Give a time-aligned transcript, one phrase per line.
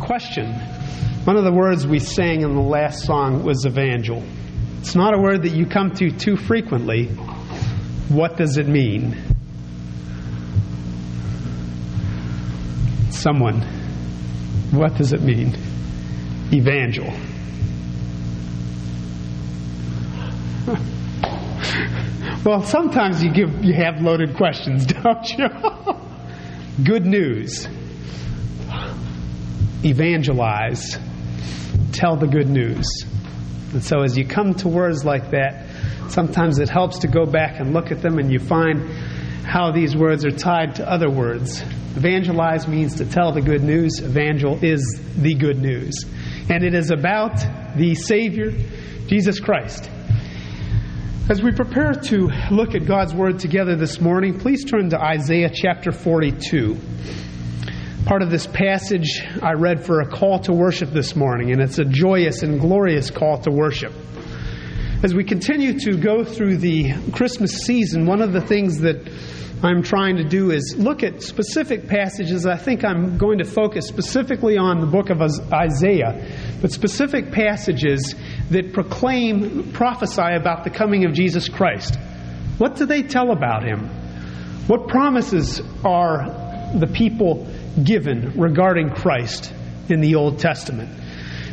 [0.00, 0.52] Question.
[1.24, 4.22] One of the words we sang in the last song was evangel.
[4.80, 7.06] It's not a word that you come to too frequently.
[8.08, 9.16] What does it mean?
[13.10, 13.60] Someone.
[14.70, 15.56] What does it mean?
[16.52, 17.12] Evangel.
[22.44, 25.48] well, sometimes you give you have loaded questions, don't you?
[26.84, 27.68] Good news.
[29.84, 30.98] Evangelize.
[31.92, 32.86] Tell the good news.
[33.72, 35.66] And so as you come to words like that,
[36.08, 38.90] sometimes it helps to go back and look at them and you find
[39.44, 41.60] how these words are tied to other words.
[41.96, 44.00] Evangelize means to tell the good news.
[44.00, 45.94] Evangel is the good news.
[46.50, 47.36] And it is about
[47.76, 48.52] the Savior,
[49.06, 49.90] Jesus Christ.
[51.30, 55.50] As we prepare to look at God's Word together this morning, please turn to Isaiah
[55.52, 56.76] chapter 42.
[58.04, 61.78] Part of this passage I read for a call to worship this morning, and it's
[61.78, 63.92] a joyous and glorious call to worship.
[65.02, 69.10] As we continue to go through the Christmas season, one of the things that
[69.62, 72.46] I'm trying to do is look at specific passages.
[72.46, 75.20] I think I'm going to focus specifically on the book of
[75.52, 78.14] Isaiah, but specific passages
[78.50, 81.96] that proclaim, prophesy about the coming of Jesus Christ.
[82.56, 83.88] What do they tell about him?
[84.66, 87.46] What promises are the people
[87.84, 89.52] given regarding Christ
[89.88, 90.90] in the Old Testament?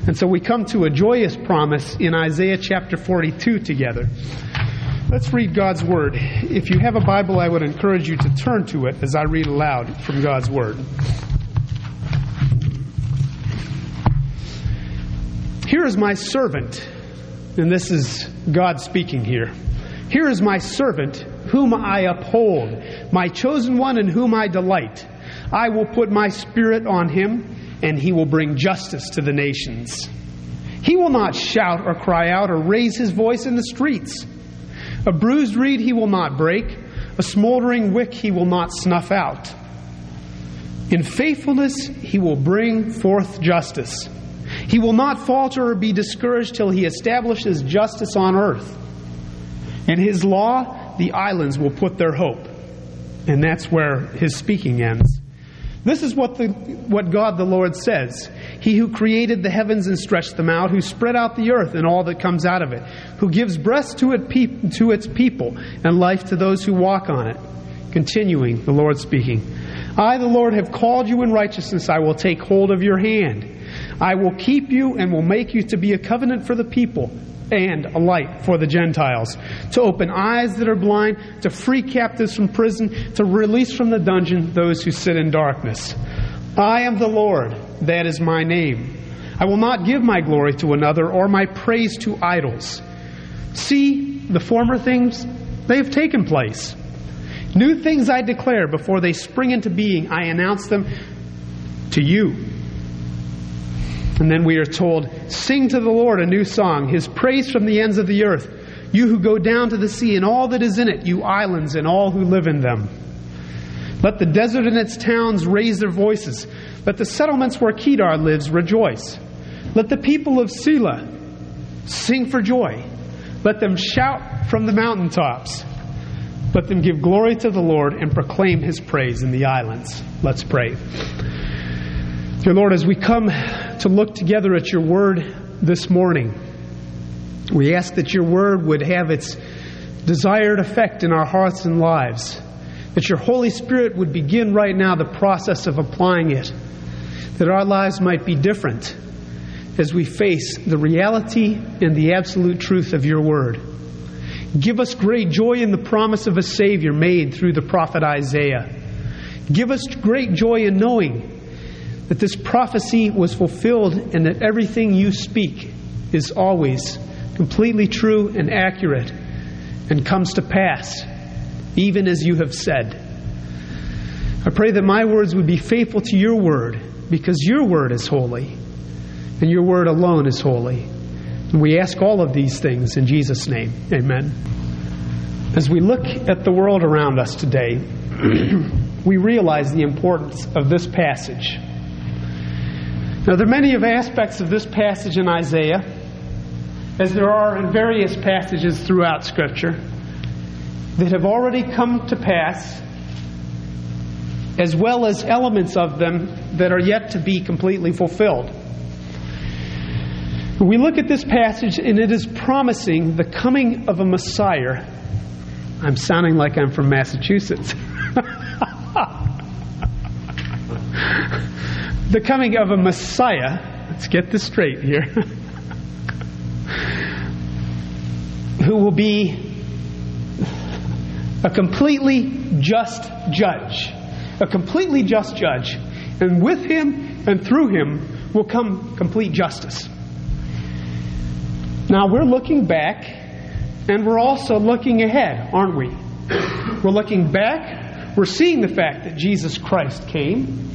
[0.08, 4.08] And so we come to a joyous promise in Isaiah chapter 42 together.
[5.10, 6.16] Let's read God's Word.
[6.16, 9.24] If you have a Bible, I would encourage you to turn to it as I
[9.24, 10.78] read aloud from God's Word.
[15.68, 16.88] Here is my servant,
[17.58, 19.52] and this is God speaking here.
[20.10, 21.18] Here is my servant,
[21.50, 25.06] whom I uphold, my chosen one in whom I delight.
[25.52, 30.10] I will put my spirit on him, and he will bring justice to the nations.
[30.82, 34.26] He will not shout or cry out or raise his voice in the streets.
[35.08, 36.78] A bruised reed he will not break,
[37.18, 39.54] a smoldering wick he will not snuff out.
[40.92, 44.08] In faithfulness he will bring forth justice.
[44.68, 48.78] He will not falter or be discouraged till he establishes justice on earth.
[49.88, 52.48] In his law, the islands will put their hope.
[53.28, 55.20] And that's where his speaking ends.
[55.86, 58.28] This is what, the, what God the Lord says.
[58.60, 61.86] He who created the heavens and stretched them out, who spread out the earth and
[61.86, 62.82] all that comes out of it,
[63.20, 67.28] who gives breath to, it to its people and life to those who walk on
[67.28, 67.38] it.
[67.92, 69.42] Continuing, the Lord speaking
[69.98, 71.88] I, the Lord, have called you in righteousness.
[71.88, 73.50] I will take hold of your hand.
[74.02, 77.10] I will keep you and will make you to be a covenant for the people
[77.52, 79.38] and a light for the Gentiles,
[79.72, 84.00] to open eyes that are blind, to free captives from prison, to release from the
[84.00, 85.96] dungeon those who sit in darkness.
[86.58, 88.98] I am the Lord, that is my name.
[89.40, 92.82] I will not give my glory to another or my praise to idols.
[93.54, 95.26] See, the former things,
[95.68, 96.76] they have taken place.
[97.54, 100.88] New things I declare before they spring into being, I announce them
[101.92, 102.36] to you.
[104.20, 107.66] And then we are told, Sing to the Lord a new song, his praise from
[107.66, 108.50] the ends of the earth.
[108.94, 111.76] You who go down to the sea and all that is in it, you islands
[111.76, 112.88] and all who live in them.
[114.02, 116.48] Let the desert and its towns raise their voices.
[116.86, 119.18] Let the settlements where Kedar lives rejoice.
[119.74, 121.10] Let the people of Sela
[121.90, 122.86] sing for joy.
[123.44, 125.64] Let them shout from the mountaintops.
[126.54, 130.02] Let them give glory to the Lord and proclaim his praise in the islands.
[130.24, 130.78] Let's pray.
[132.46, 136.32] Dear Lord, as we come to look together at your word this morning,
[137.52, 139.36] we ask that your word would have its
[140.06, 142.40] desired effect in our hearts and lives,
[142.94, 146.54] that your Holy Spirit would begin right now the process of applying it,
[147.40, 148.96] that our lives might be different
[149.80, 153.60] as we face the reality and the absolute truth of your word.
[154.60, 158.70] Give us great joy in the promise of a Savior made through the prophet Isaiah.
[159.52, 161.35] Give us great joy in knowing
[162.08, 165.72] that this prophecy was fulfilled and that everything you speak
[166.12, 167.00] is always
[167.36, 169.12] completely true and accurate
[169.90, 171.04] and comes to pass,
[171.76, 173.02] even as you have said.
[174.46, 178.08] I pray that my words would be faithful to your word because your word is
[178.08, 178.56] holy
[179.42, 180.84] and your word alone is holy.
[180.84, 183.74] And we ask all of these things in Jesus' name.
[183.92, 184.34] Amen.
[185.56, 187.78] As we look at the world around us today,
[189.06, 191.58] we realize the importance of this passage.
[193.28, 195.84] Now, there are many of aspects of this passage in Isaiah,
[197.00, 199.72] as there are in various passages throughout Scripture,
[200.98, 202.80] that have already come to pass
[204.60, 208.52] as well as elements of them that are yet to be completely fulfilled.
[210.62, 214.86] We look at this passage, and it is promising the coming of a Messiah.
[215.82, 217.74] I'm sounding like I'm from Massachusetts.
[222.16, 223.90] the coming of a Messiah.
[223.92, 225.02] Let's get this straight here.
[228.64, 229.54] who will be
[231.44, 233.90] a completely just judge.
[234.40, 235.74] A completely just judge.
[236.22, 239.90] And with him and through him will come complete justice.
[241.90, 243.10] Now we're looking back
[243.90, 245.90] and we're also looking ahead, aren't we?
[246.82, 250.72] We're looking back, we're seeing the fact that Jesus Christ came.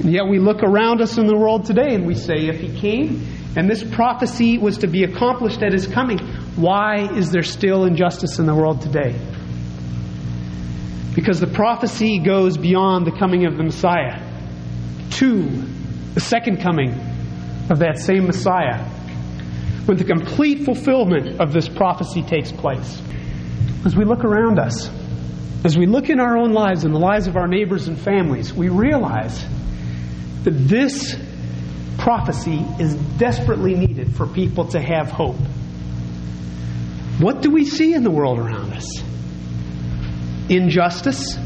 [0.00, 2.74] And yet we look around us in the world today and we say, if he
[2.80, 6.18] came and this prophecy was to be accomplished at his coming,
[6.56, 9.14] why is there still injustice in the world today?
[11.14, 14.22] Because the prophecy goes beyond the coming of the Messiah
[15.12, 15.44] to
[16.14, 16.92] the second coming
[17.68, 18.82] of that same Messiah
[19.84, 23.02] when the complete fulfillment of this prophecy takes place.
[23.84, 24.88] As we look around us,
[25.64, 28.54] as we look in our own lives and the lives of our neighbors and families,
[28.54, 29.44] we realize
[30.44, 31.16] this
[31.98, 35.36] prophecy is desperately needed for people to have hope.
[37.18, 38.86] What do we see in the world around us?
[40.48, 41.36] Injustice,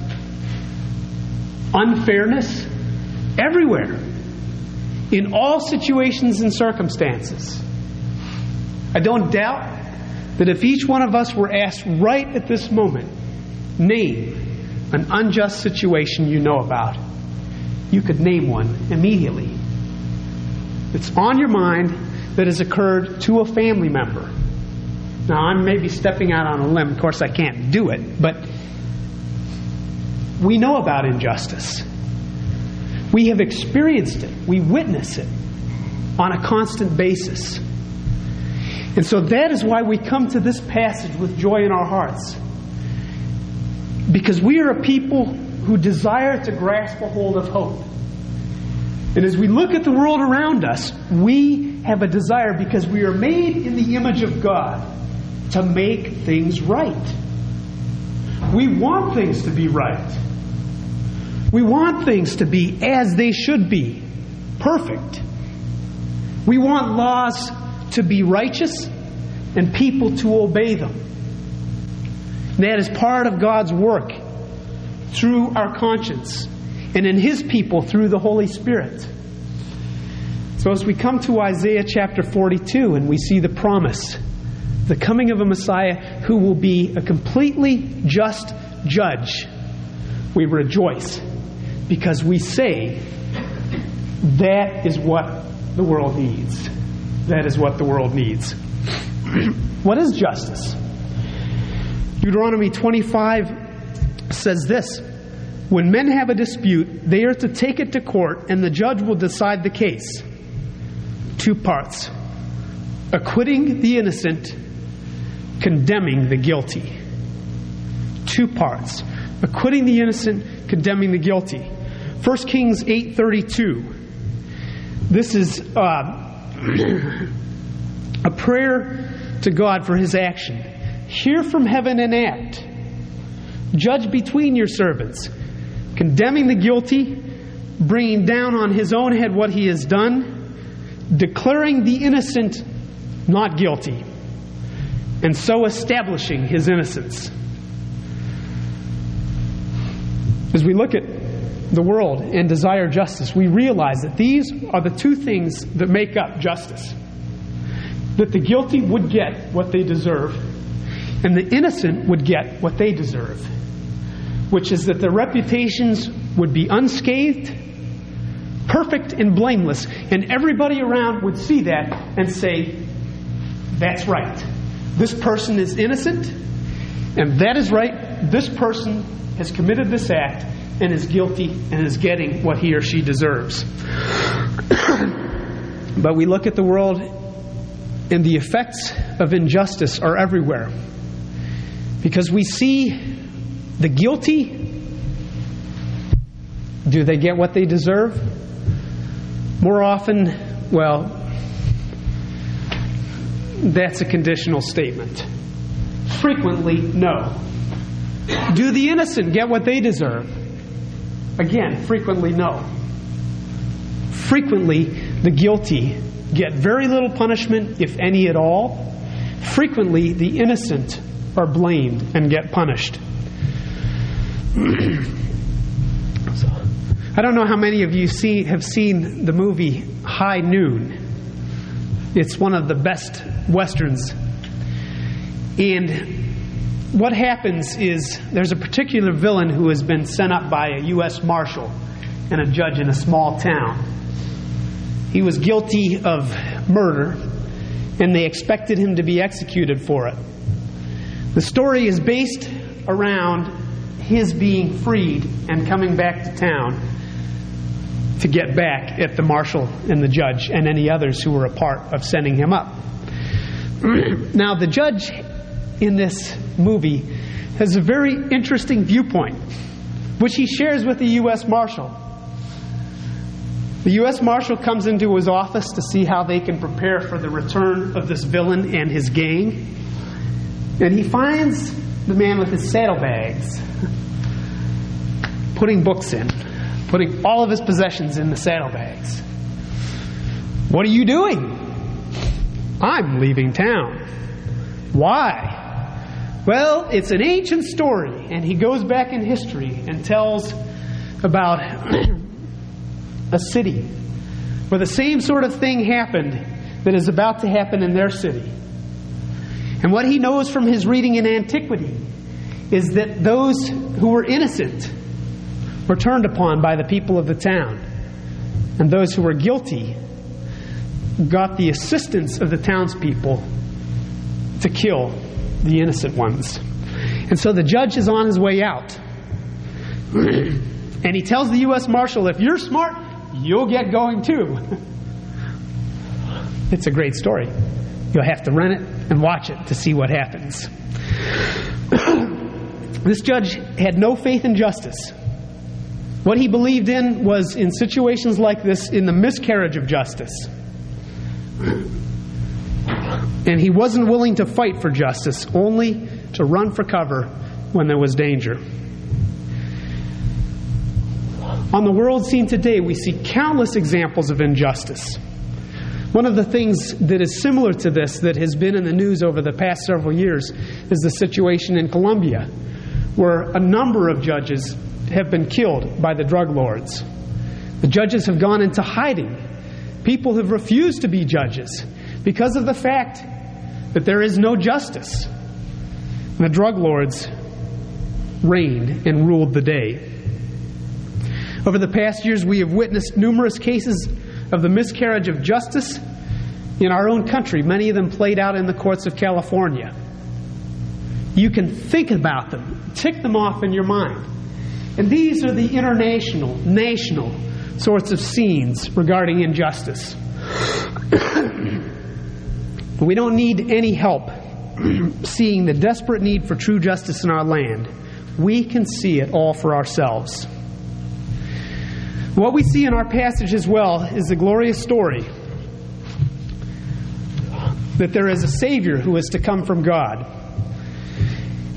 [1.75, 2.65] unfairness,
[3.37, 3.99] everywhere,
[5.11, 7.61] in all situations and circumstances.
[8.95, 9.75] I don't doubt
[10.39, 13.11] that if each one of us were asked right at this moment,
[13.79, 16.97] name an unjust situation you know about,
[17.95, 19.57] you could name one immediately.
[20.93, 21.91] It's on your mind
[22.37, 24.29] that has occurred to a family member.
[25.29, 26.91] Now, I'm maybe stepping out on a limb.
[26.91, 28.37] Of course, I can't do it, but
[30.43, 31.83] we know about injustice.
[33.13, 35.29] We have experienced it, we witness it
[36.19, 37.59] on a constant basis.
[38.97, 42.37] And so that is why we come to this passage with joy in our hearts.
[44.11, 47.81] Because we are a people who desire to grasp a hold of hope.
[49.17, 53.05] And as we look at the world around us, we have a desire because we
[53.05, 54.87] are made in the image of God
[55.53, 57.15] to make things right.
[58.53, 60.19] We want things to be right.
[61.53, 64.03] We want things to be as they should be,
[64.59, 65.23] perfect.
[66.47, 67.51] We want laws
[67.93, 68.87] to be righteous
[69.57, 70.93] and people to obey them.
[72.59, 74.11] That is part of God's work
[75.13, 76.47] through our conscience
[76.95, 79.07] and in His people through the Holy Spirit.
[80.59, 84.17] So, as we come to Isaiah chapter 42 and we see the promise,
[84.87, 88.55] the coming of a Messiah who will be a completely just
[88.87, 89.47] judge,
[90.35, 91.21] we rejoice
[91.89, 92.99] because we say
[94.23, 95.45] that is what
[95.77, 96.69] the world needs.
[97.27, 98.53] That is what the world needs.
[99.83, 100.75] what is justice?
[102.21, 103.64] Deuteronomy 25
[104.45, 105.01] says this
[105.71, 109.03] When men have a dispute, they are to take it to court, and the judge
[109.03, 110.23] will decide the case.
[111.39, 112.11] Two parts
[113.13, 114.55] acquitting the innocent,
[115.61, 116.93] condemning the guilty.
[118.27, 119.03] Two parts
[119.43, 121.63] acquitting the innocent, condemning the guilty.
[122.25, 123.93] 1 Kings 8:32.
[125.11, 125.81] This is uh,
[128.25, 129.11] a prayer
[129.43, 130.57] to God for his action.
[131.09, 132.67] Hear from heaven and act.
[133.75, 135.29] Judge between your servants,
[135.97, 137.23] condemning the guilty,
[137.81, 140.57] bringing down on his own head what he has done,
[141.15, 142.63] declaring the innocent
[143.29, 144.05] not guilty,
[145.23, 147.31] and so establishing his innocence.
[150.53, 151.03] As we look at
[151.75, 156.17] the world and desire justice, we realize that these are the two things that make
[156.17, 156.95] up justice
[158.17, 160.37] that the guilty would get what they deserve,
[161.25, 163.45] and the innocent would get what they deserve,
[164.55, 167.53] which is that their reputations would be unscathed,
[168.69, 172.87] perfect, and blameless, and everybody around would see that and say,
[173.79, 174.47] That's right.
[174.95, 176.31] This person is innocent,
[177.19, 178.31] and that is right.
[178.31, 179.03] This person
[179.39, 180.45] has committed this act
[180.81, 183.65] and is guilty and is getting what he or she deserves.
[185.99, 187.01] but we look at the world
[188.13, 190.71] and the effects of injustice are everywhere.
[192.03, 193.14] Because we see
[193.85, 194.45] the guilty.
[196.89, 198.19] Do they get what they deserve?
[199.61, 201.03] More often, well,
[203.59, 205.27] that's a conditional statement.
[206.23, 207.39] Frequently, no.
[208.55, 210.31] Do the innocent get what they deserve?
[211.39, 212.65] Again, frequently no.
[214.13, 216.01] Frequently, the guilty
[216.33, 218.95] get very little punishment, if any at all.
[219.43, 220.99] Frequently, the innocent
[221.37, 222.99] are blamed and get punished.
[224.57, 225.03] I
[227.23, 232.13] don't know how many of you see, have seen the movie High Noon.
[232.15, 234.13] It's one of the best westerns.
[235.59, 235.91] And
[236.93, 241.21] what happens is there's a particular villain who has been sent up by a U.S.
[241.25, 241.69] Marshal
[242.31, 243.83] and a judge in a small town.
[245.11, 246.31] He was guilty of
[246.69, 247.17] murder,
[247.99, 250.15] and they expected him to be executed for it.
[251.35, 252.49] The story is based
[252.87, 253.64] around
[254.01, 256.81] his being freed and coming back to town
[258.21, 261.53] to get back at the marshal and the judge and any others who were a
[261.53, 262.75] part of sending him up.
[264.35, 265.11] now, the judge
[265.81, 267.01] in this movie
[267.59, 269.37] has a very interesting viewpoint,
[270.19, 271.47] which he shares with the U.S.
[271.47, 271.95] Marshal.
[273.85, 274.23] The U.S.
[274.23, 278.09] Marshal comes into his office to see how they can prepare for the return of
[278.09, 279.77] this villain and his gang.
[280.81, 281.71] And he finds
[282.07, 283.61] the man with his saddlebags
[285.55, 286.29] putting books in
[286.95, 289.19] putting all of his possessions in the saddlebags.
[290.71, 291.59] What are you doing?
[292.81, 293.99] I'm leaving town.
[294.93, 296.43] Why?
[296.47, 300.55] Well, it's an ancient story, and he goes back in history and tells
[301.25, 301.59] about
[303.33, 303.83] a city
[304.69, 306.35] where the same sort of thing happened
[306.85, 308.49] that is about to happen in their city.
[309.83, 311.97] And what he knows from his reading in antiquity
[312.71, 314.89] is that those who were innocent
[315.89, 317.79] were turned upon by the people of the town.
[318.79, 319.97] And those who were guilty
[321.29, 323.43] got the assistance of the townspeople
[324.63, 325.11] to kill
[325.63, 326.57] the innocent ones.
[326.57, 328.97] And so the judge is on his way out.
[330.15, 331.89] and he tells the U.S.
[331.89, 332.97] Marshal, if you're smart,
[333.35, 334.57] you'll get going too.
[336.73, 337.47] it's a great story.
[338.13, 340.69] You'll have to run it and watch it to see what happens.
[343.05, 345.13] this judge had no faith in justice.
[346.25, 350.33] What he believed in was in situations like this, in the miscarriage of justice.
[353.47, 357.27] And he wasn't willing to fight for justice, only to run for cover
[357.73, 358.55] when there was danger.
[361.75, 365.17] On the world scene today, we see countless examples of injustice.
[366.13, 369.23] One of the things that is similar to this that has been in the news
[369.23, 372.47] over the past several years is the situation in Colombia,
[373.17, 374.75] where a number of judges
[375.13, 377.03] have been killed by the drug lords.
[377.81, 379.37] The judges have gone into hiding.
[380.05, 381.85] People have refused to be judges
[382.23, 383.23] because of the fact
[383.93, 385.27] that there is no justice.
[386.39, 387.29] the drug lords
[388.43, 390.11] reigned and ruled the day.
[391.67, 394.07] Over the past years, we have witnessed numerous cases
[394.53, 395.99] of the miscarriage of justice
[396.81, 399.95] in our own country, many of them played out in the courts of California.
[401.35, 404.25] You can think about them, tick them off in your mind.
[404.97, 407.35] And these are the international, national
[407.79, 410.15] sorts of scenes regarding injustice.
[413.01, 414.31] we don't need any help
[415.25, 417.89] seeing the desperate need for true justice in our land.
[418.39, 420.45] We can see it all for ourselves.
[422.35, 425.25] What we see in our passage as well is the glorious story
[427.99, 430.34] that there is a Savior who is to come from God.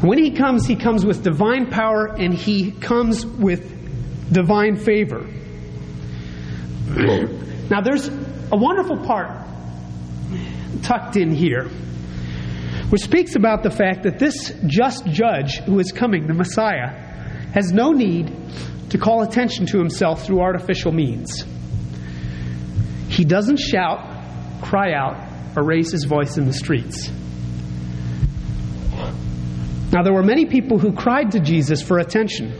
[0.02, 5.28] When he comes, he comes with divine power and he comes with divine favor.
[7.70, 9.46] Now, there's a wonderful part
[10.84, 11.70] tucked in here
[12.90, 16.88] which speaks about the fact that this just judge who is coming, the Messiah,
[17.54, 18.34] has no need
[18.92, 21.44] to call attention to himself through artificial means.
[23.10, 25.18] He doesn't shout, cry out,
[25.58, 27.12] or raise his voice in the streets.
[29.92, 32.54] Now, there were many people who cried to Jesus for attention.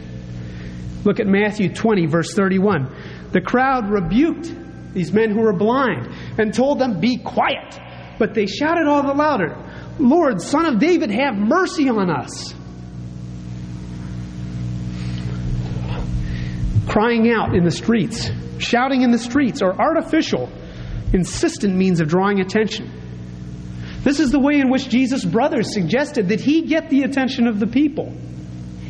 [1.04, 2.94] Look at Matthew 20, verse 31.
[3.32, 4.52] The crowd rebuked
[4.94, 6.08] these men who were blind
[6.38, 7.78] and told them, Be quiet.
[8.18, 9.56] But they shouted all the louder,
[9.98, 12.54] Lord, Son of David, have mercy on us.
[16.88, 20.50] Crying out in the streets, shouting in the streets, are artificial,
[21.12, 22.97] insistent means of drawing attention.
[24.08, 27.60] This is the way in which Jesus' brothers suggested that he get the attention of
[27.60, 28.06] the people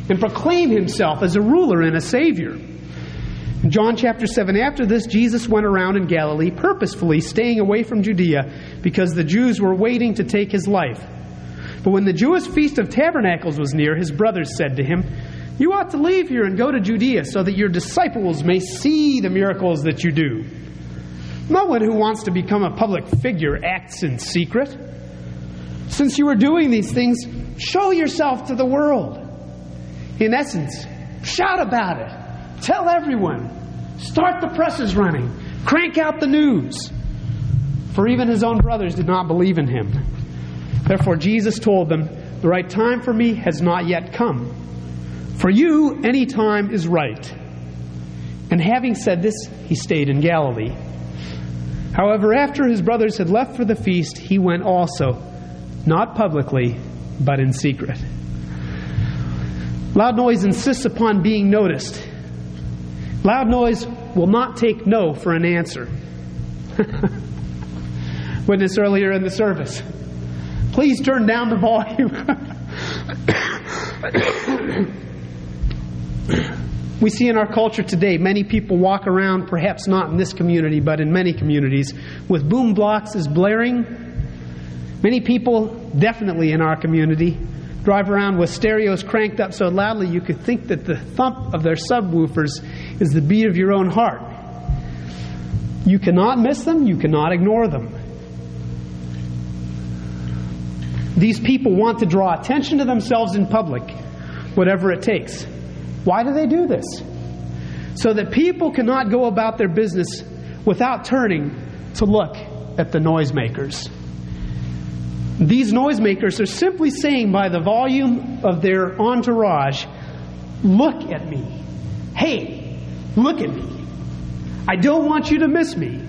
[0.07, 2.51] and proclaim himself as a ruler and a savior.
[2.51, 8.01] In John chapter 7, after this, Jesus went around in Galilee, purposefully staying away from
[8.01, 8.49] Judea
[8.81, 11.05] because the Jews were waiting to take his life.
[11.83, 15.03] But when the Jewish feast of tabernacles was near, his brothers said to him,
[15.57, 19.19] You ought to leave here and go to Judea so that your disciples may see
[19.19, 20.45] the miracles that you do.
[21.49, 24.77] No one who wants to become a public figure acts in secret.
[25.89, 27.19] Since you are doing these things,
[27.57, 29.17] show yourself to the world.
[30.19, 30.85] In essence,
[31.23, 32.63] shout about it.
[32.63, 33.97] Tell everyone.
[33.99, 35.31] Start the presses running.
[35.65, 36.91] Crank out the news.
[37.93, 39.91] For even his own brothers did not believe in him.
[40.83, 42.07] Therefore, Jesus told them,
[42.41, 44.55] The right time for me has not yet come.
[45.37, 47.33] For you, any time is right.
[48.51, 49.35] And having said this,
[49.67, 50.75] he stayed in Galilee.
[51.93, 55.21] However, after his brothers had left for the feast, he went also,
[55.85, 56.77] not publicly,
[57.19, 57.99] but in secret.
[59.95, 62.01] Loud noise insists upon being noticed.
[63.23, 65.89] Loud noise will not take no for an answer.
[68.47, 69.81] Witness earlier in the service.
[70.71, 72.09] Please turn down the volume.
[77.01, 80.81] We see in our culture today many people walk around, perhaps not in this community,
[80.81, 81.93] but in many communities,
[82.27, 84.08] with boom boxes blaring.
[85.01, 87.37] Many people, definitely in our community,
[87.83, 91.63] drive around with stereos cranked up so loudly you could think that the thump of
[91.63, 92.61] their subwoofers
[93.01, 94.21] is the beat of your own heart.
[95.85, 97.95] You cannot miss them, you cannot ignore them.
[101.17, 103.89] These people want to draw attention to themselves in public,
[104.55, 105.45] whatever it takes.
[106.03, 106.85] Why do they do this?
[107.95, 110.23] So that people cannot go about their business
[110.65, 111.55] without turning
[111.95, 112.35] to look
[112.77, 113.89] at the noisemakers.
[115.39, 119.85] These noisemakers are simply saying by the volume of their entourage,
[120.63, 121.63] Look at me.
[122.13, 122.77] Hey,
[123.15, 123.85] look at me.
[124.67, 126.03] I don't want you to miss me.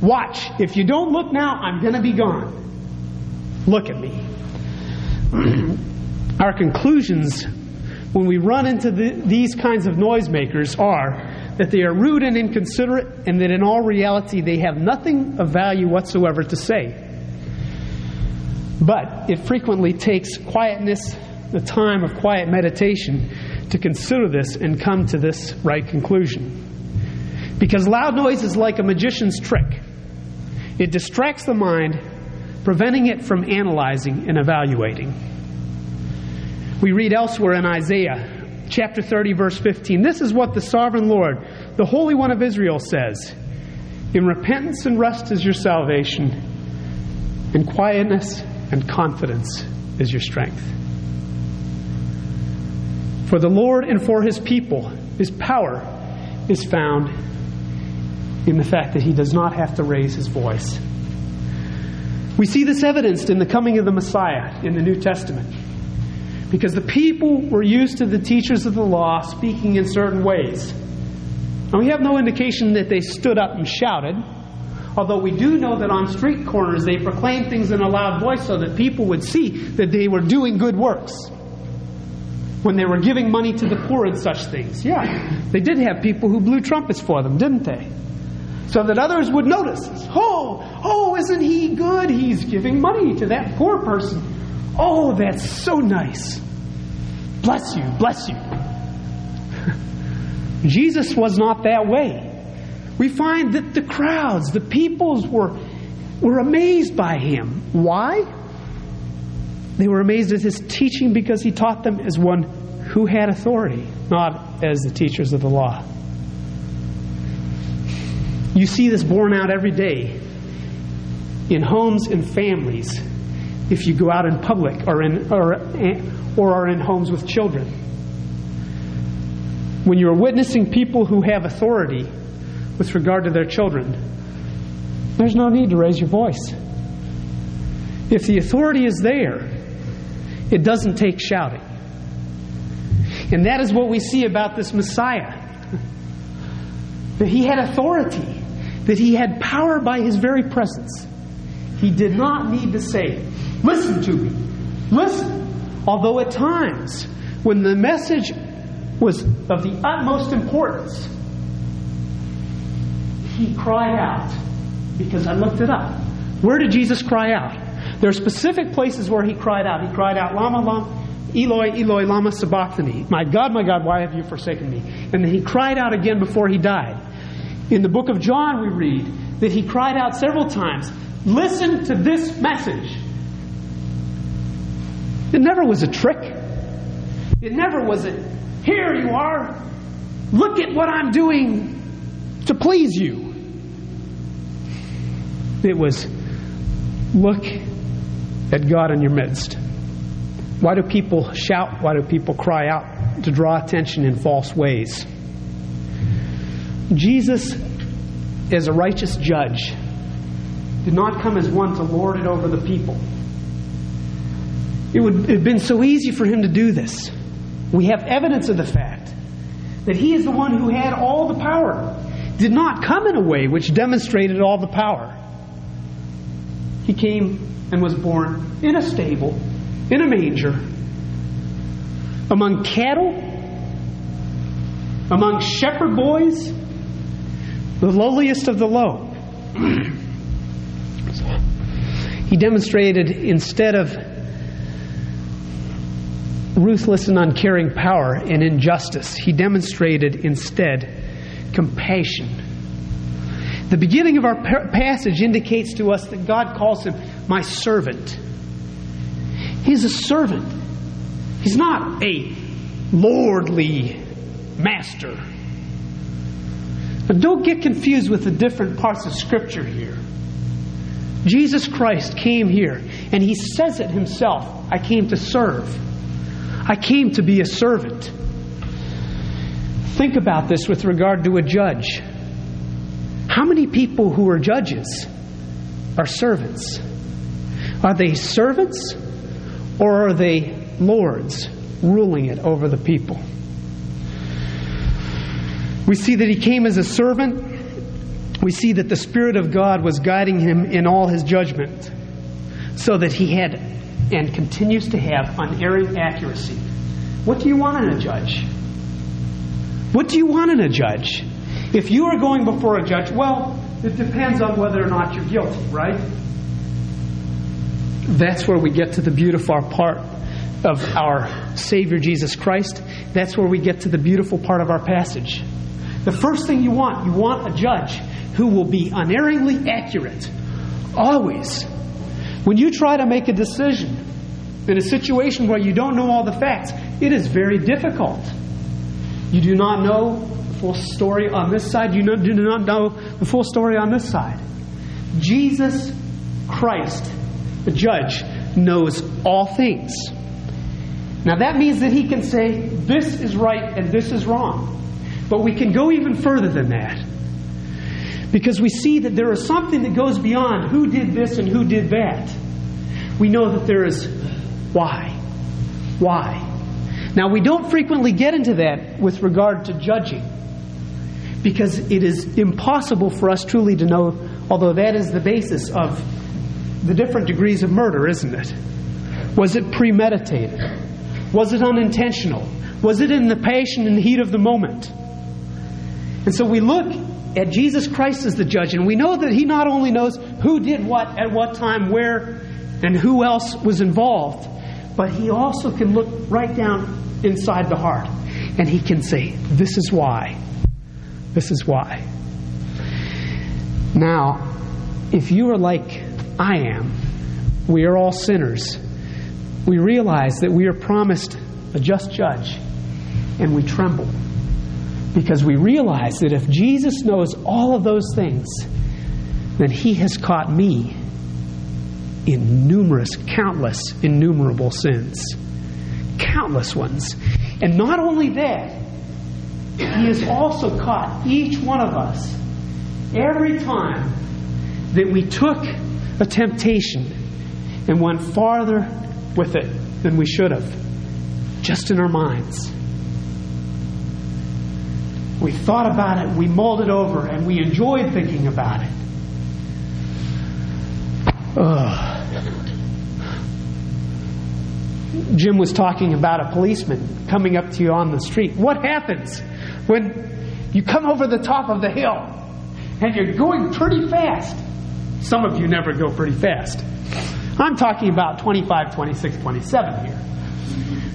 [0.00, 0.48] Watch.
[0.60, 2.54] If you don't look now, I'm going to be gone.
[3.66, 4.24] Look at me.
[6.40, 7.44] Our conclusions
[8.12, 12.36] when we run into the, these kinds of noisemakers are that they are rude and
[12.36, 17.07] inconsiderate, and that in all reality they have nothing of value whatsoever to say.
[18.80, 21.16] But it frequently takes quietness,
[21.50, 23.30] the time of quiet meditation,
[23.70, 27.56] to consider this and come to this right conclusion.
[27.58, 29.80] Because loud noise is like a magician's trick,
[30.78, 32.00] it distracts the mind,
[32.62, 35.12] preventing it from analyzing and evaluating.
[36.80, 38.36] We read elsewhere in Isaiah
[38.70, 40.02] chapter 30, verse 15.
[40.02, 41.38] This is what the sovereign Lord,
[41.76, 43.34] the Holy One of Israel, says
[44.14, 46.30] In repentance and rest is your salvation,
[47.54, 49.64] in quietness and confidence
[49.98, 50.62] is your strength.
[53.28, 55.82] For the Lord and for his people, his power
[56.48, 57.08] is found
[58.48, 60.78] in the fact that he does not have to raise his voice.
[62.38, 65.54] We see this evidenced in the coming of the Messiah in the New Testament
[66.50, 70.70] because the people were used to the teachers of the law speaking in certain ways.
[70.70, 74.14] And we have no indication that they stood up and shouted,
[74.98, 78.44] although we do know that on street corners they proclaimed things in a loud voice
[78.44, 81.14] so that people would see that they were doing good works.
[82.64, 84.84] When they were giving money to the poor and such things.
[84.84, 87.88] Yeah, they did have people who blew trumpets for them, didn't they?
[88.66, 89.80] So that others would notice.
[90.10, 92.10] Oh, oh, isn't he good?
[92.10, 94.74] He's giving money to that poor person.
[94.76, 96.40] Oh, that's so nice.
[97.40, 98.34] Bless you, bless you.
[100.68, 102.27] Jesus was not that way.
[102.98, 105.56] We find that the crowds, the peoples were,
[106.20, 107.62] were amazed by him.
[107.72, 108.24] Why?
[109.76, 112.42] They were amazed at his teaching because he taught them as one
[112.88, 115.84] who had authority, not as the teachers of the law.
[118.54, 120.20] You see this borne out every day
[121.48, 123.00] in homes and families
[123.70, 125.54] if you go out in public or, in, or,
[126.36, 127.66] or are in homes with children.
[129.84, 132.10] When you're witnessing people who have authority
[132.78, 133.92] with regard to their children,
[135.16, 136.54] there's no need to raise your voice.
[138.10, 139.50] If the authority is there,
[140.50, 141.60] it doesn't take shouting.
[143.32, 145.44] And that is what we see about this Messiah.
[147.18, 148.42] That he had authority,
[148.84, 151.06] that he had power by his very presence.
[151.78, 153.24] He did not need to say,
[153.62, 154.30] Listen to me.
[154.90, 155.82] Listen.
[155.86, 157.04] Although at times,
[157.42, 158.32] when the message
[159.00, 161.08] was of the utmost importance,
[163.38, 164.34] he cried out
[164.98, 165.94] because I looked it up.
[166.42, 167.56] Where did Jesus cry out?
[168.00, 169.86] There are specific places where he cried out.
[169.88, 173.06] He cried out, Lama, Lama, Eloi, Eloi, Lama Sabachthani.
[173.08, 174.78] My God, my God, why have you forsaken me?
[175.12, 177.00] And then he cried out again before he died.
[177.70, 180.90] In the book of John, we read that he cried out several times,
[181.24, 182.96] Listen to this message.
[185.32, 186.34] It never was a trick.
[187.42, 188.12] It never was a,
[188.64, 189.62] Here you are.
[190.32, 193.27] Look at what I'm doing to please you.
[195.62, 196.06] It was
[197.14, 197.44] look
[198.52, 199.54] at God in your midst.
[200.60, 201.82] Why do people shout?
[201.82, 203.24] Why do people cry out?
[203.24, 205.04] To draw attention in false ways.
[206.94, 207.54] Jesus,
[208.52, 209.74] as a righteous judge,
[210.84, 212.96] did not come as one to lord it over the people.
[214.94, 217.10] It would have been so easy for him to do this.
[217.72, 219.12] We have evidence of the fact
[219.84, 221.94] that he is the one who had all the power,
[222.38, 225.17] did not come in a way which demonstrated all the power.
[226.88, 229.38] He came and was born in a stable,
[229.90, 230.58] in a manger,
[232.30, 233.12] among cattle,
[235.10, 236.50] among shepherd boys,
[237.80, 239.04] the lowliest of the low.
[242.30, 243.94] he demonstrated instead of
[246.56, 251.04] ruthless and uncaring power and injustice, he demonstrated instead
[251.52, 252.47] compassion.
[253.68, 254.36] The beginning of our
[254.70, 256.94] passage indicates to us that God calls him
[257.28, 258.18] my servant.
[259.64, 260.50] He's a servant.
[261.42, 262.34] He's not a
[262.92, 264.02] lordly
[264.56, 265.14] master.
[267.06, 269.96] But don't get confused with the different parts of Scripture here.
[271.26, 275.68] Jesus Christ came here, and he says it himself I came to serve.
[276.68, 278.10] I came to be a servant.
[279.96, 282.00] Think about this with regard to a judge.
[283.28, 285.06] How many people who are judges
[285.96, 286.80] are servants?
[287.84, 288.94] Are they servants
[289.78, 291.48] or are they lords
[291.82, 293.20] ruling it over the people?
[295.86, 298.42] We see that he came as a servant.
[298.42, 301.90] We see that the Spirit of God was guiding him in all his judgment
[302.76, 303.54] so that he had
[304.12, 306.56] and continues to have unerring accuracy.
[307.24, 308.44] What do you want in a judge?
[309.92, 311.24] What do you want in a judge?
[311.72, 315.24] If you are going before a judge, well, it depends on whether or not you're
[315.24, 316.00] guilty, right?
[318.02, 319.98] That's where we get to the beautiful part
[320.64, 322.82] of our Savior Jesus Christ.
[323.12, 325.42] That's where we get to the beautiful part of our passage.
[326.04, 327.96] The first thing you want, you want a judge
[328.34, 330.28] who will be unerringly accurate.
[330.96, 331.64] Always.
[332.44, 334.04] When you try to make a decision
[334.66, 338.20] in a situation where you don't know all the facts, it is very difficult.
[339.30, 340.28] You do not know
[340.60, 344.40] full story on this side, you do not know the full story on this side.
[345.20, 345.92] Jesus
[346.48, 347.12] Christ
[347.68, 348.22] the judge
[348.56, 349.92] knows all things.
[351.24, 354.74] Now that means that he can say, this is right and this is wrong.
[355.28, 357.04] But we can go even further than that.
[358.32, 361.64] Because we see that there is something that goes beyond who did this and who
[361.64, 362.34] did that.
[363.20, 364.06] We know that there is
[364.72, 365.10] why.
[365.98, 366.44] Why?
[367.14, 370.22] Now, we don't frequently get into that with regard to judging
[371.42, 374.18] because it is impossible for us truly to know,
[374.50, 376.02] although that is the basis of
[376.86, 378.52] the different degrees of murder, isn't it?
[379.36, 380.60] Was it premeditated?
[381.32, 382.48] Was it unintentional?
[382.82, 384.90] Was it in the passion and heat of the moment?
[386.24, 386.86] And so we look
[387.36, 390.60] at Jesus Christ as the judge, and we know that He not only knows who
[390.60, 392.40] did what at what time, where,
[392.82, 394.48] and who else was involved,
[394.96, 398.08] but He also can look right down inside the heart
[398.58, 400.36] and He can say, This is why.
[401.38, 402.04] This is why.
[403.94, 404.56] Now,
[405.12, 406.02] if you are like
[406.36, 406.90] I am.
[407.68, 408.76] We are all sinners.
[409.64, 411.38] We realize that we are promised
[411.74, 412.56] a just judge,
[413.38, 414.08] and we tremble
[415.14, 418.48] because we realize that if Jesus knows all of those things,
[419.58, 420.96] then he has caught me
[422.26, 425.24] in numerous, countless, innumerable sins.
[426.18, 427.14] Countless ones.
[427.62, 428.77] And not only that,
[429.78, 432.34] he has also caught each one of us
[433.14, 434.12] every time
[434.94, 435.64] that we took
[436.20, 437.12] a temptation
[437.88, 438.88] and went farther
[439.36, 439.70] with it
[440.02, 442.70] than we should have, just in our minds.
[445.40, 448.90] We thought about it, we mulled it over, and we enjoyed thinking about it.
[451.56, 452.14] Ugh.
[455.36, 458.56] Jim was talking about a policeman coming up to you on the street.
[458.56, 459.40] What happens
[459.88, 462.34] when you come over the top of the hill
[463.00, 464.56] and you're going pretty fast?
[465.22, 466.84] Some of you never go pretty fast.
[467.58, 470.14] I'm talking about 25, 26, 27 here.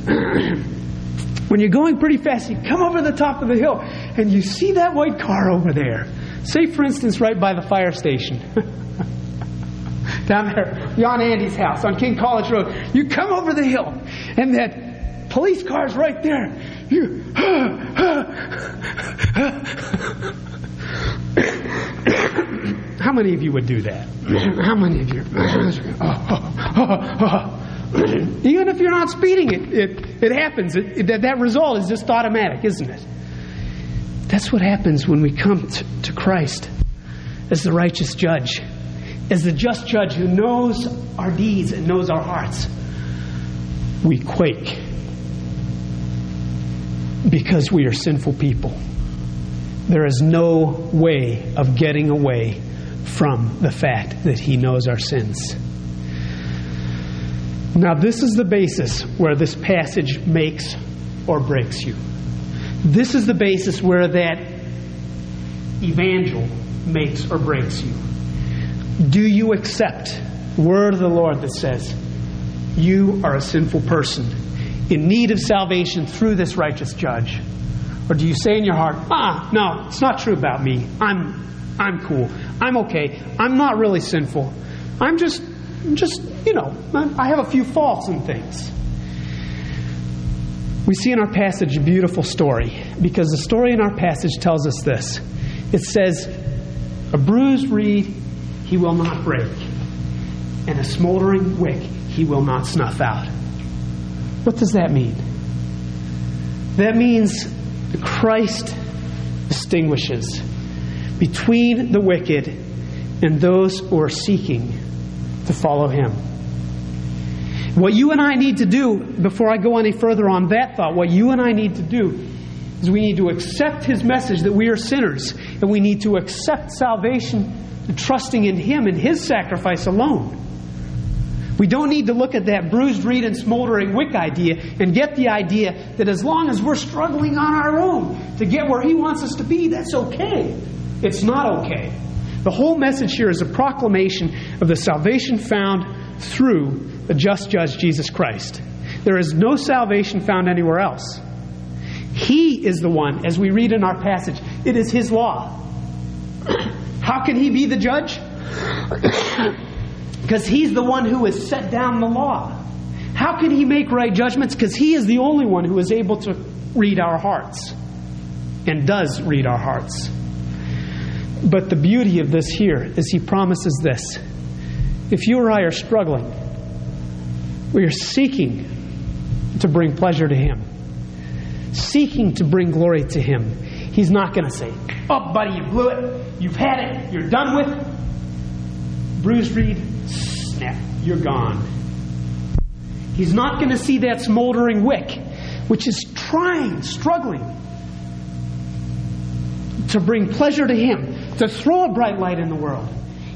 [1.48, 4.42] when you're going pretty fast, you come over the top of the hill and you
[4.42, 6.08] see that white car over there.
[6.44, 8.40] Say, for instance, right by the fire station.
[10.26, 12.74] Down there, beyond Andy's house on King College Road.
[12.94, 13.94] You come over the hill
[14.38, 14.93] and that
[15.34, 16.62] police car's right there.
[16.90, 17.24] You,
[23.00, 24.08] How many of you would do that?
[24.64, 25.22] How many of you?
[28.50, 30.76] Even if you're not speeding, it, it, it happens.
[30.76, 33.04] It, it, that result is just automatic, isn't it?
[34.28, 36.70] That's what happens when we come to, to Christ
[37.50, 38.62] as the righteous judge,
[39.32, 42.68] as the just judge who knows our deeds and knows our hearts.
[44.04, 44.83] We quake
[47.30, 48.74] because we are sinful people.
[49.88, 52.62] There is no way of getting away
[53.06, 55.56] from the fact that He knows our sins.
[57.76, 60.76] Now, this is the basis where this passage makes
[61.28, 61.96] or breaks you.
[62.84, 64.40] This is the basis where that
[65.82, 66.48] evangel
[66.86, 67.94] makes or breaks you.
[69.10, 70.22] Do you accept
[70.58, 71.96] word of the Lord that says
[72.78, 74.43] you are a sinful person
[74.90, 77.40] in need of salvation through this righteous judge?
[78.10, 80.88] Or do you say in your heart, ah, no, it's not true about me.
[81.00, 82.30] I'm, I'm cool.
[82.62, 83.22] I'm okay.
[83.40, 84.54] I'm not really sinful.
[85.00, 85.42] I'm just,
[85.94, 86.76] just, you know,
[87.18, 88.72] I have a few faults and things.
[90.86, 94.68] We see in our passage a beautiful story because the story in our passage tells
[94.68, 95.22] us this.
[95.72, 96.28] It says,
[97.14, 98.06] A bruised reed
[98.66, 99.52] he will not break,
[100.68, 103.33] and a smoldering wick he will not snuff out.
[104.44, 105.16] What does that mean?
[106.76, 107.48] That means
[108.04, 108.76] Christ
[109.48, 110.42] distinguishes
[111.20, 114.74] between the wicked and those who are seeking
[115.46, 116.12] to follow him.
[117.76, 120.96] What you and I need to do, before I go any further on that thought,
[120.96, 122.28] what you and I need to do
[122.82, 126.18] is we need to accept his message that we are sinners, and we need to
[126.18, 127.54] accept salvation,
[127.96, 130.43] trusting in him and his sacrifice alone.
[131.64, 135.16] We don't need to look at that bruised reed and smoldering wick idea and get
[135.16, 138.94] the idea that as long as we're struggling on our own to get where He
[138.94, 140.60] wants us to be, that's okay.
[141.02, 141.98] It's not okay.
[142.44, 147.78] The whole message here is a proclamation of the salvation found through the just judge
[147.78, 148.62] Jesus Christ.
[149.06, 151.18] There is no salvation found anywhere else.
[152.14, 155.64] He is the one, as we read in our passage, it is His law.
[157.02, 158.20] How can He be the judge?
[160.24, 162.60] Because he's the one who has set down the law.
[163.14, 164.56] How can he make right judgments?
[164.56, 166.34] Because he is the only one who is able to
[166.74, 167.72] read our hearts
[168.66, 170.10] and does read our hearts.
[171.44, 174.18] But the beauty of this here is he promises this.
[175.12, 176.34] If you or I are struggling,
[177.74, 180.64] we are seeking to bring pleasure to him,
[181.74, 183.62] seeking to bring glory to him.
[183.62, 184.74] He's not going to say,
[185.10, 186.42] Oh, buddy, you blew it.
[186.42, 187.14] You've had it.
[187.14, 189.22] You're done with.
[189.22, 189.78] Bruised reed,
[190.54, 191.68] snap, you're gone.
[193.16, 195.12] He's not going to see that smoldering wick,
[195.68, 197.44] which is trying, struggling
[199.90, 202.88] to bring pleasure to him, to throw a bright light in the world.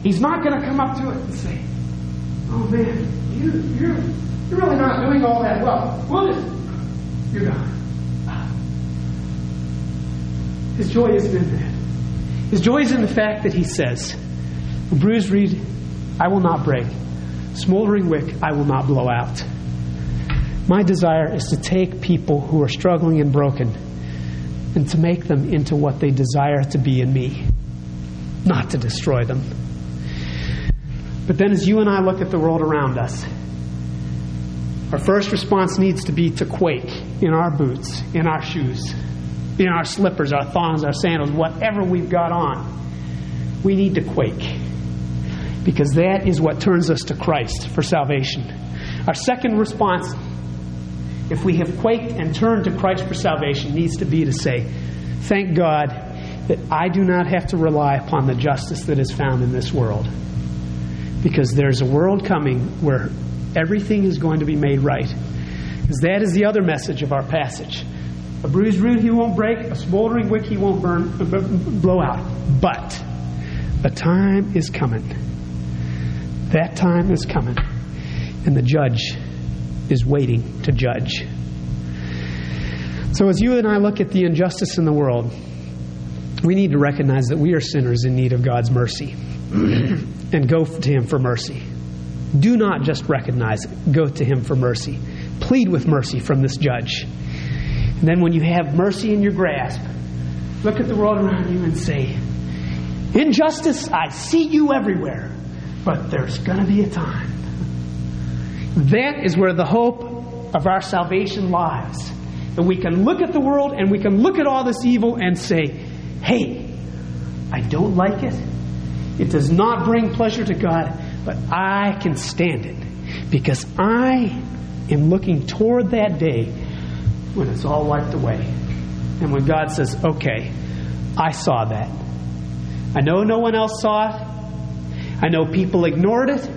[0.02, 1.62] He's not going to come up to it and say,
[2.50, 3.98] Oh man, you, you're,
[4.50, 6.06] you're really not doing all that well.
[6.10, 6.34] Well,
[7.32, 7.78] you're gone.
[10.78, 11.72] His joy isn't in that.
[12.52, 14.16] His joy is in the fact that he says,
[14.92, 15.60] bruised reed
[16.20, 16.86] I will not break,
[17.58, 19.44] smoldering wick I will not blow out.
[20.68, 23.76] My desire is to take people who are struggling and broken
[24.76, 27.46] and to make them into what they desire to be in me,
[28.46, 29.42] not to destroy them.
[31.26, 33.26] But then, as you and I look at the world around us,
[34.92, 36.90] our first response needs to be to quake
[37.22, 38.94] in our boots, in our shoes,
[39.60, 43.62] in our slippers, our thongs, our sandals, whatever we've got on.
[43.64, 44.57] We need to quake
[45.68, 48.50] because that is what turns us to Christ for salvation.
[49.06, 50.08] Our second response,
[51.30, 54.62] if we have quaked and turned to Christ for salvation, needs to be to say,
[55.24, 55.90] Thank God
[56.48, 59.74] that I do not have to rely upon the justice that is found in this
[59.74, 60.08] world.
[61.22, 63.10] Because there's a world coming where
[63.54, 65.14] everything is going to be made right.
[65.82, 67.84] Because that is the other message of our passage.
[68.46, 71.10] A bruised root he won't break, a smoldering wick he won't burn,
[71.82, 72.26] blow out.
[72.62, 73.04] But
[73.84, 75.28] a time is coming
[76.52, 77.58] that time is coming,
[78.46, 79.16] and the judge
[79.90, 81.26] is waiting to judge.
[83.14, 85.34] So, as you and I look at the injustice in the world,
[86.44, 89.14] we need to recognize that we are sinners in need of God's mercy
[89.52, 91.64] and go to Him for mercy.
[92.38, 95.00] Do not just recognize it, go to Him for mercy.
[95.40, 97.04] Plead with mercy from this judge.
[97.04, 99.82] And then, when you have mercy in your grasp,
[100.64, 102.18] look at the world around you and say,
[103.14, 105.37] Injustice, I see you everywhere.
[105.88, 107.32] But there's going to be a time.
[108.92, 110.04] That is where the hope
[110.54, 112.12] of our salvation lies.
[112.56, 115.16] That we can look at the world and we can look at all this evil
[115.16, 115.68] and say,
[116.22, 116.78] hey,
[117.54, 118.36] I don't like it.
[119.18, 120.92] It does not bring pleasure to God,
[121.24, 124.44] but I can stand it because I
[124.92, 126.52] am looking toward that day
[127.34, 128.42] when it's all wiped away.
[129.22, 130.52] And when God says, okay,
[131.18, 131.90] I saw that.
[132.94, 134.27] I know no one else saw it.
[135.22, 136.50] I know people ignored it.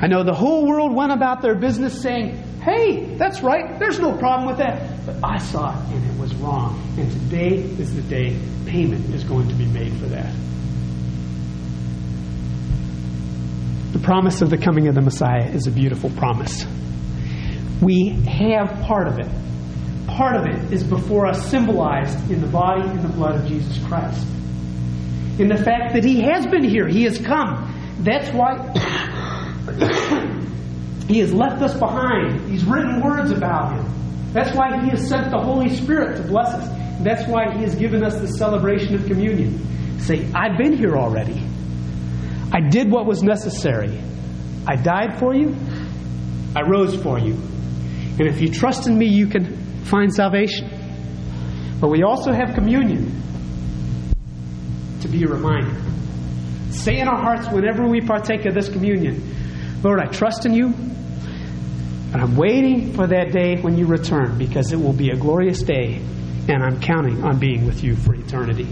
[0.00, 4.16] I know the whole world went about their business saying, hey, that's right, there's no
[4.16, 5.04] problem with that.
[5.04, 6.80] But I saw it and it was wrong.
[6.96, 10.32] And today is the day payment is going to be made for that.
[13.92, 16.64] The promise of the coming of the Messiah is a beautiful promise.
[17.82, 19.28] We have part of it.
[20.06, 23.84] Part of it is before us symbolized in the body and the blood of Jesus
[23.86, 24.26] Christ.
[25.38, 27.71] In the fact that He has been here, He has come.
[28.02, 28.58] That's why
[31.08, 32.50] He has left us behind.
[32.50, 34.32] He's written words about Him.
[34.32, 36.68] That's why He has sent the Holy Spirit to bless us.
[37.02, 40.00] That's why He has given us the celebration of communion.
[40.00, 41.40] Say, I've been here already.
[42.52, 44.00] I did what was necessary.
[44.66, 45.54] I died for you.
[46.54, 47.34] I rose for you.
[47.34, 50.68] And if you trust in me, you can find salvation.
[51.80, 53.20] But we also have communion
[55.00, 55.81] to be a reminder.
[56.72, 60.66] Say in our hearts whenever we partake of this communion, Lord, I trust in you,
[60.66, 65.62] and I'm waiting for that day when you return because it will be a glorious
[65.62, 66.00] day,
[66.48, 68.66] and I'm counting on being with you for eternity.